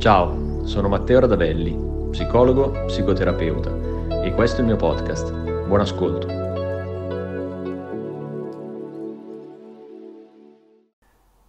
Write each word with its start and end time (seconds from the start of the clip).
Ciao, 0.00 0.64
sono 0.64 0.88
Matteo 0.88 1.20
Radavelli, 1.20 2.08
psicologo, 2.08 2.70
psicoterapeuta 2.86 4.22
e 4.24 4.32
questo 4.32 4.56
è 4.56 4.60
il 4.60 4.68
mio 4.68 4.76
podcast. 4.76 5.30
Buon 5.66 5.80
ascolto. 5.80 6.26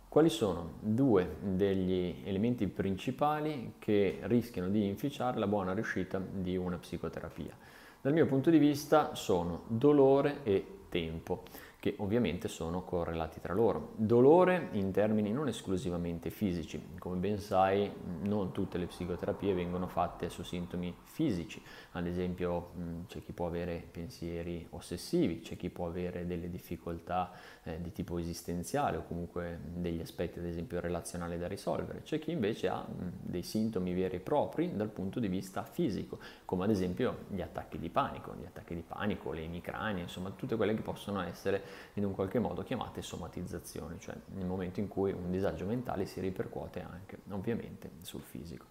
Quali 0.09 0.27
sono 0.27 0.71
due 0.81 1.37
degli 1.39 2.23
elementi 2.25 2.67
principali 2.67 3.75
che 3.79 4.19
rischiano 4.23 4.67
di 4.67 4.85
inficiare 4.85 5.39
la 5.39 5.47
buona 5.47 5.73
riuscita 5.73 6.21
di 6.21 6.57
una 6.57 6.75
psicoterapia? 6.75 7.55
Dal 8.01 8.11
mio 8.11 8.25
punto 8.25 8.49
di 8.49 8.57
vista 8.57 9.15
sono 9.15 9.61
dolore 9.67 10.39
e 10.43 10.65
tempo 10.89 11.43
che 11.81 11.95
ovviamente 11.97 12.47
sono 12.47 12.83
correlati 12.83 13.41
tra 13.41 13.55
loro. 13.55 13.93
Dolore 13.95 14.67
in 14.73 14.91
termini 14.91 15.31
non 15.31 15.47
esclusivamente 15.47 16.29
fisici, 16.29 16.79
come 16.99 17.15
ben 17.15 17.39
sai 17.39 17.91
non 18.21 18.51
tutte 18.51 18.77
le 18.77 18.85
psicoterapie 18.85 19.55
vengono 19.55 19.87
fatte 19.87 20.29
su 20.29 20.43
sintomi 20.43 20.95
fisici, 21.01 21.59
ad 21.93 22.05
esempio 22.05 22.69
c'è 23.07 23.23
chi 23.23 23.31
può 23.31 23.47
avere 23.47 23.83
pensieri 23.89 24.63
ossessivi, 24.69 25.39
c'è 25.39 25.57
chi 25.57 25.71
può 25.71 25.87
avere 25.87 26.27
delle 26.27 26.51
difficoltà 26.51 27.31
eh, 27.63 27.81
di 27.81 27.91
tipo 27.91 28.19
esistenziale 28.19 28.97
o 28.97 29.03
comunque 29.03 29.59
degli 29.63 30.01
aspetti 30.01 30.37
ad 30.37 30.45
esempio 30.45 30.79
relazionali 30.81 31.39
da 31.39 31.47
risolvere, 31.47 32.03
c'è 32.03 32.19
chi 32.19 32.29
invece 32.29 32.67
ha 32.67 32.85
dei 32.87 33.41
sintomi 33.41 33.95
veri 33.95 34.17
e 34.17 34.19
propri 34.19 34.75
dal 34.75 34.89
punto 34.89 35.19
di 35.19 35.27
vista 35.27 35.63
fisico, 35.63 36.19
come 36.45 36.65
ad 36.65 36.69
esempio 36.69 37.25
gli 37.29 37.41
attacchi 37.41 37.79
di 37.79 37.89
panico, 37.89 38.35
gli 38.39 38.45
attacchi 38.45 38.75
di 38.75 38.83
panico, 38.87 39.31
le 39.31 39.41
emicranie, 39.41 40.03
insomma 40.03 40.29
tutte 40.29 40.55
quelle 40.55 40.75
che 40.75 40.81
possono 40.83 41.19
essere 41.21 41.69
in 41.93 42.05
un 42.05 42.13
qualche 42.13 42.39
modo 42.39 42.63
chiamate 42.63 43.01
somatizzazioni, 43.01 43.99
cioè 43.99 44.15
nel 44.35 44.45
momento 44.45 44.79
in 44.79 44.87
cui 44.87 45.11
un 45.11 45.31
disagio 45.31 45.65
mentale 45.65 46.05
si 46.05 46.19
ripercuote 46.19 46.81
anche 46.81 47.19
ovviamente 47.29 47.91
sul 48.01 48.21
fisico. 48.21 48.65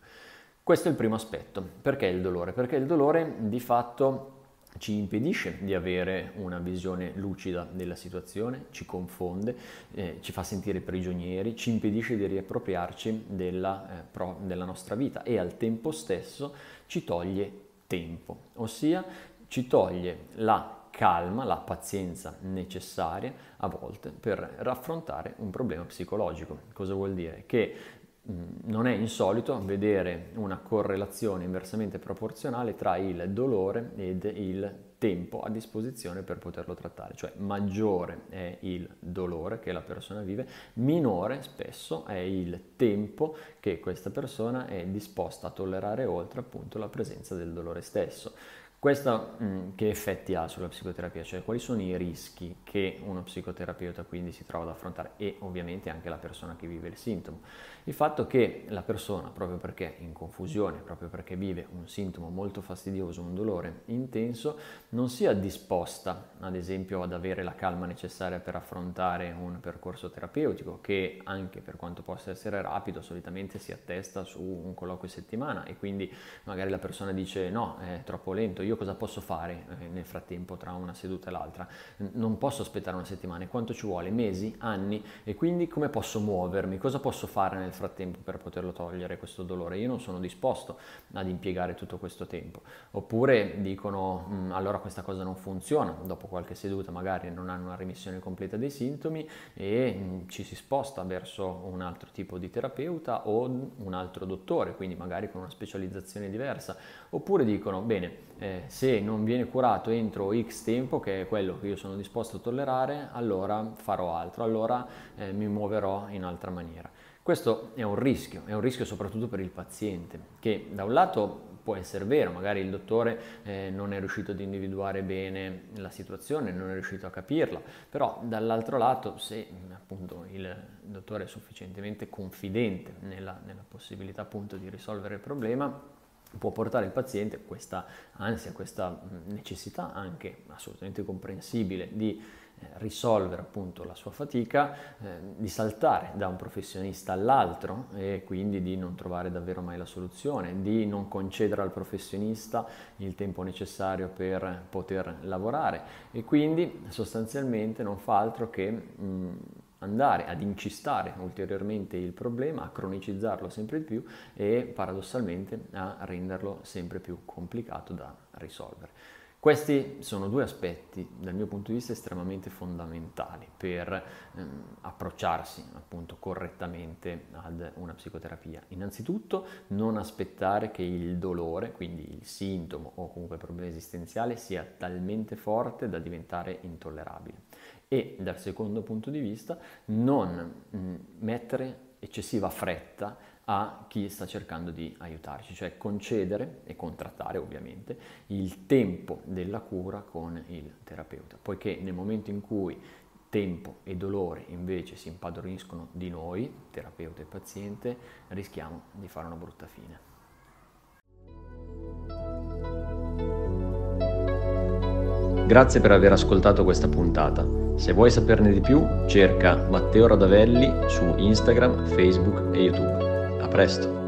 Questo 0.62 0.88
è 0.88 0.90
il 0.90 0.96
primo 0.96 1.14
aspetto. 1.14 1.62
Perché 1.82 2.06
il 2.06 2.20
dolore? 2.20 2.52
Perché 2.52 2.76
il 2.76 2.86
dolore 2.86 3.34
di 3.38 3.60
fatto 3.60 4.38
ci 4.78 4.96
impedisce 4.96 5.58
di 5.60 5.74
avere 5.74 6.32
una 6.36 6.58
visione 6.58 7.12
lucida 7.16 7.66
della 7.70 7.96
situazione, 7.96 8.66
ci 8.70 8.86
confonde, 8.86 9.56
eh, 9.92 10.18
ci 10.20 10.32
fa 10.32 10.42
sentire 10.42 10.80
prigionieri, 10.80 11.56
ci 11.56 11.70
impedisce 11.70 12.16
di 12.16 12.26
riappropriarci 12.26 13.24
della, 13.28 13.98
eh, 13.98 14.02
pro, 14.10 14.38
della 14.42 14.64
nostra 14.64 14.94
vita 14.94 15.22
e 15.22 15.38
al 15.38 15.56
tempo 15.56 15.90
stesso 15.90 16.54
ci 16.86 17.04
toglie 17.04 17.50
tempo, 17.86 18.36
ossia 18.54 19.04
ci 19.48 19.66
toglie 19.66 20.26
la 20.34 20.79
calma, 21.00 21.44
la 21.44 21.56
pazienza 21.56 22.36
necessaria 22.40 23.32
a 23.56 23.68
volte 23.68 24.10
per 24.10 24.56
raffrontare 24.58 25.32
un 25.38 25.48
problema 25.48 25.84
psicologico. 25.84 26.58
Cosa 26.74 26.92
vuol 26.92 27.14
dire? 27.14 27.44
Che 27.46 27.74
non 28.64 28.86
è 28.86 28.92
insolito 28.92 29.58
vedere 29.64 30.32
una 30.34 30.58
correlazione 30.58 31.44
inversamente 31.44 31.98
proporzionale 31.98 32.74
tra 32.74 32.98
il 32.98 33.30
dolore 33.30 33.92
ed 33.96 34.24
il 34.24 34.88
tempo 34.98 35.40
a 35.40 35.48
disposizione 35.48 36.20
per 36.20 36.36
poterlo 36.36 36.74
trattare, 36.74 37.14
cioè 37.14 37.32
maggiore 37.38 38.24
è 38.28 38.58
il 38.60 38.86
dolore 38.98 39.58
che 39.58 39.72
la 39.72 39.80
persona 39.80 40.20
vive, 40.20 40.46
minore 40.74 41.40
spesso 41.40 42.04
è 42.04 42.18
il 42.18 42.76
tempo 42.76 43.34
che 43.58 43.80
questa 43.80 44.10
persona 44.10 44.66
è 44.66 44.84
disposta 44.84 45.46
a 45.46 45.50
tollerare 45.50 46.04
oltre 46.04 46.40
appunto 46.40 46.76
la 46.76 46.88
presenza 46.88 47.34
del 47.34 47.54
dolore 47.54 47.80
stesso. 47.80 48.34
Questo 48.80 49.36
mm, 49.42 49.74
che 49.74 49.90
effetti 49.90 50.34
ha 50.34 50.48
sulla 50.48 50.68
psicoterapia? 50.68 51.22
Cioè 51.22 51.44
quali 51.44 51.60
sono 51.60 51.82
i 51.82 51.98
rischi 51.98 52.60
che 52.64 52.98
uno 53.04 53.22
psicoterapeuta 53.22 54.04
quindi 54.04 54.32
si 54.32 54.46
trova 54.46 54.64
ad 54.64 54.70
affrontare 54.70 55.10
e 55.18 55.36
ovviamente 55.40 55.90
anche 55.90 56.08
la 56.08 56.16
persona 56.16 56.56
che 56.56 56.66
vive 56.66 56.88
il 56.88 56.96
sintomo? 56.96 57.40
Il 57.84 57.92
fatto 57.92 58.26
che 58.26 58.64
la 58.68 58.80
persona, 58.80 59.28
proprio 59.28 59.58
perché 59.58 59.98
è 59.98 60.02
in 60.02 60.14
confusione, 60.14 60.78
proprio 60.78 61.10
perché 61.10 61.36
vive 61.36 61.66
un 61.72 61.88
sintomo 61.88 62.30
molto 62.30 62.62
fastidioso, 62.62 63.20
un 63.20 63.34
dolore 63.34 63.82
intenso, 63.86 64.58
non 64.90 65.10
sia 65.10 65.34
disposta 65.34 66.30
ad 66.40 66.56
esempio 66.56 67.02
ad 67.02 67.12
avere 67.12 67.42
la 67.42 67.54
calma 67.54 67.84
necessaria 67.84 68.40
per 68.40 68.54
affrontare 68.54 69.30
un 69.38 69.60
percorso 69.60 70.08
terapeutico 70.08 70.80
che 70.80 71.20
anche 71.24 71.60
per 71.60 71.76
quanto 71.76 72.00
possa 72.00 72.30
essere 72.30 72.62
rapido 72.62 73.02
solitamente 73.02 73.58
si 73.58 73.72
attesta 73.72 74.24
su 74.24 74.40
un 74.40 74.72
colloquio 74.72 75.10
settimana 75.10 75.64
e 75.64 75.76
quindi 75.76 76.10
magari 76.44 76.70
la 76.70 76.78
persona 76.78 77.12
dice 77.12 77.50
no, 77.50 77.76
è 77.76 78.00
troppo 78.04 78.32
lento, 78.32 78.68
io 78.70 78.76
cosa 78.76 78.94
posso 78.94 79.20
fare 79.20 79.64
eh, 79.80 79.88
nel 79.88 80.04
frattempo 80.04 80.56
tra 80.56 80.72
una 80.72 80.94
seduta 80.94 81.28
e 81.28 81.32
l'altra? 81.32 81.68
Non 82.12 82.38
posso 82.38 82.62
aspettare 82.62 82.96
una 82.96 83.04
settimana, 83.04 83.46
quanto 83.48 83.74
ci 83.74 83.86
vuole? 83.86 84.10
Mesi, 84.10 84.54
anni? 84.58 85.04
E 85.24 85.34
quindi 85.34 85.66
come 85.66 85.88
posso 85.88 86.20
muovermi? 86.20 86.78
Cosa 86.78 87.00
posso 87.00 87.26
fare 87.26 87.58
nel 87.58 87.72
frattempo 87.72 88.18
per 88.22 88.38
poterlo 88.38 88.72
togliere 88.72 89.18
questo 89.18 89.42
dolore? 89.42 89.78
Io 89.78 89.88
non 89.88 90.00
sono 90.00 90.20
disposto 90.20 90.78
ad 91.12 91.28
impiegare 91.28 91.74
tutto 91.74 91.98
questo 91.98 92.26
tempo. 92.26 92.62
Oppure 92.92 93.60
dicono 93.60 94.26
mm, 94.28 94.52
allora 94.52 94.78
questa 94.78 95.02
cosa 95.02 95.24
non 95.24 95.34
funziona, 95.34 95.96
dopo 96.04 96.28
qualche 96.28 96.54
seduta 96.54 96.92
magari 96.92 97.30
non 97.30 97.48
hanno 97.48 97.66
una 97.66 97.76
remissione 97.76 98.20
completa 98.20 98.56
dei 98.56 98.70
sintomi 98.70 99.28
e 99.54 99.98
mm, 99.98 100.28
ci 100.28 100.44
si 100.44 100.54
sposta 100.54 101.02
verso 101.02 101.62
un 101.64 101.80
altro 101.80 102.10
tipo 102.12 102.38
di 102.38 102.50
terapeuta 102.50 103.26
o 103.26 103.44
un 103.44 103.94
altro 103.94 104.24
dottore, 104.24 104.76
quindi 104.76 104.94
magari 104.94 105.28
con 105.30 105.40
una 105.40 105.50
specializzazione 105.50 106.30
diversa. 106.30 106.76
Oppure 107.10 107.44
dicono 107.44 107.80
bene, 107.80 108.28
eh, 108.38 108.59
se 108.66 109.00
non 109.00 109.24
viene 109.24 109.46
curato 109.46 109.90
entro 109.90 110.32
X 110.32 110.64
tempo, 110.64 111.00
che 111.00 111.22
è 111.22 111.28
quello 111.28 111.58
che 111.58 111.68
io 111.68 111.76
sono 111.76 111.96
disposto 111.96 112.36
a 112.36 112.40
tollerare, 112.40 113.08
allora 113.12 113.72
farò 113.74 114.14
altro, 114.14 114.44
allora 114.44 114.86
eh, 115.16 115.32
mi 115.32 115.46
muoverò 115.46 116.08
in 116.10 116.24
altra 116.24 116.50
maniera. 116.50 116.90
Questo 117.22 117.72
è 117.74 117.82
un 117.82 117.96
rischio, 117.96 118.42
è 118.46 118.54
un 118.54 118.60
rischio 118.60 118.84
soprattutto 118.84 119.28
per 119.28 119.40
il 119.40 119.50
paziente, 119.50 120.18
che 120.38 120.68
da 120.72 120.84
un 120.84 120.92
lato 120.92 121.48
può 121.62 121.76
essere 121.76 122.04
vero, 122.04 122.32
magari 122.32 122.60
il 122.60 122.70
dottore 122.70 123.20
eh, 123.42 123.70
non 123.70 123.92
è 123.92 123.98
riuscito 123.98 124.32
ad 124.32 124.40
individuare 124.40 125.02
bene 125.02 125.64
la 125.76 125.90
situazione, 125.90 126.50
non 126.50 126.70
è 126.70 126.72
riuscito 126.72 127.06
a 127.06 127.10
capirla, 127.10 127.60
però 127.88 128.20
dall'altro 128.24 128.78
lato 128.78 129.18
se 129.18 129.46
appunto 129.72 130.24
il 130.30 130.52
dottore 130.82 131.24
è 131.24 131.26
sufficientemente 131.26 132.08
confidente 132.08 132.94
nella, 133.00 133.38
nella 133.44 133.64
possibilità 133.66 134.22
appunto 134.22 134.56
di 134.56 134.68
risolvere 134.68 135.14
il 135.14 135.20
problema, 135.20 135.98
può 136.38 136.50
portare 136.50 136.86
il 136.86 136.92
paziente 136.92 137.42
questa 137.44 137.86
ansia, 138.12 138.52
questa 138.52 139.00
necessità 139.26 139.92
anche 139.92 140.44
assolutamente 140.48 141.04
comprensibile 141.04 141.88
di 141.92 142.22
eh, 142.62 142.66
risolvere 142.74 143.40
appunto 143.40 143.84
la 143.84 143.94
sua 143.94 144.10
fatica, 144.10 144.74
eh, 145.00 145.18
di 145.36 145.48
saltare 145.48 146.12
da 146.14 146.28
un 146.28 146.36
professionista 146.36 147.12
all'altro 147.12 147.86
e 147.94 148.22
quindi 148.24 148.60
di 148.60 148.76
non 148.76 148.94
trovare 148.94 149.30
davvero 149.30 149.62
mai 149.62 149.78
la 149.78 149.86
soluzione, 149.86 150.60
di 150.60 150.86
non 150.86 151.08
concedere 151.08 151.62
al 151.62 151.72
professionista 151.72 152.66
il 152.96 153.14
tempo 153.14 153.42
necessario 153.42 154.08
per 154.08 154.64
poter 154.68 155.20
lavorare 155.22 155.82
e 156.10 156.22
quindi 156.22 156.84
sostanzialmente 156.88 157.82
non 157.82 157.98
fa 157.98 158.18
altro 158.18 158.50
che 158.50 158.70
mh, 158.70 159.28
andare 159.80 160.26
ad 160.26 160.40
incistare 160.40 161.14
ulteriormente 161.18 161.96
il 161.96 162.12
problema, 162.12 162.62
a 162.62 162.70
cronicizzarlo 162.70 163.48
sempre 163.48 163.78
di 163.78 163.84
più 163.84 164.04
e 164.34 164.70
paradossalmente 164.74 165.66
a 165.72 165.98
renderlo 166.00 166.60
sempre 166.62 167.00
più 167.00 167.18
complicato 167.24 167.92
da 167.92 168.14
risolvere. 168.32 169.18
Questi 169.40 170.02
sono 170.02 170.28
due 170.28 170.42
aspetti 170.42 171.08
dal 171.18 171.32
mio 171.32 171.46
punto 171.46 171.70
di 171.70 171.78
vista 171.78 171.92
estremamente 171.92 172.50
fondamentali 172.50 173.48
per 173.56 173.90
ehm, 174.36 174.76
approcciarsi 174.82 175.64
appunto 175.72 176.16
correttamente 176.18 177.28
ad 177.32 177.72
una 177.76 177.94
psicoterapia. 177.94 178.62
Innanzitutto 178.68 179.46
non 179.68 179.96
aspettare 179.96 180.70
che 180.70 180.82
il 180.82 181.16
dolore, 181.16 181.72
quindi 181.72 182.16
il 182.16 182.26
sintomo 182.26 182.92
o 182.96 183.10
comunque 183.10 183.36
il 183.36 183.42
problema 183.42 183.66
esistenziale 183.66 184.36
sia 184.36 184.62
talmente 184.76 185.36
forte 185.36 185.88
da 185.88 185.98
diventare 185.98 186.58
intollerabile 186.60 187.44
e 187.88 188.18
dal 188.20 188.38
secondo 188.38 188.82
punto 188.82 189.08
di 189.08 189.20
vista 189.20 189.58
non 189.86 190.64
mh, 190.68 190.94
mettere 191.20 191.88
eccessiva 192.00 192.50
fretta 192.50 193.16
a 193.44 193.84
chi 193.88 194.08
sta 194.08 194.26
cercando 194.26 194.70
di 194.70 194.94
aiutarci, 194.98 195.54
cioè 195.54 195.76
concedere 195.76 196.62
e 196.64 196.76
contrattare 196.76 197.38
ovviamente 197.38 197.98
il 198.28 198.66
tempo 198.66 199.20
della 199.24 199.60
cura 199.60 200.00
con 200.00 200.42
il 200.48 200.72
terapeuta, 200.84 201.36
poiché 201.40 201.76
nel 201.80 201.92
momento 201.92 202.30
in 202.30 202.40
cui 202.40 202.80
tempo 203.28 203.78
e 203.84 203.96
dolore 203.96 204.44
invece 204.48 204.96
si 204.96 205.08
impadroniscono 205.08 205.88
di 205.92 206.10
noi, 206.10 206.52
terapeuta 206.70 207.22
e 207.22 207.24
paziente, 207.24 207.96
rischiamo 208.28 208.82
di 208.92 209.08
fare 209.08 209.26
una 209.26 209.36
brutta 209.36 209.66
fine. 209.66 210.08
Grazie 215.50 215.80
per 215.80 215.90
aver 215.90 216.12
ascoltato 216.12 216.62
questa 216.62 216.86
puntata. 216.86 217.44
Se 217.74 217.92
vuoi 217.92 218.08
saperne 218.08 218.52
di 218.52 218.60
più, 218.60 218.86
cerca 219.08 219.66
Matteo 219.68 220.06
Radavelli 220.06 220.72
su 220.86 221.16
Instagram, 221.16 221.86
Facebook 221.86 222.54
e 222.54 222.60
YouTube. 222.60 223.40
A 223.42 223.48
presto! 223.48 223.99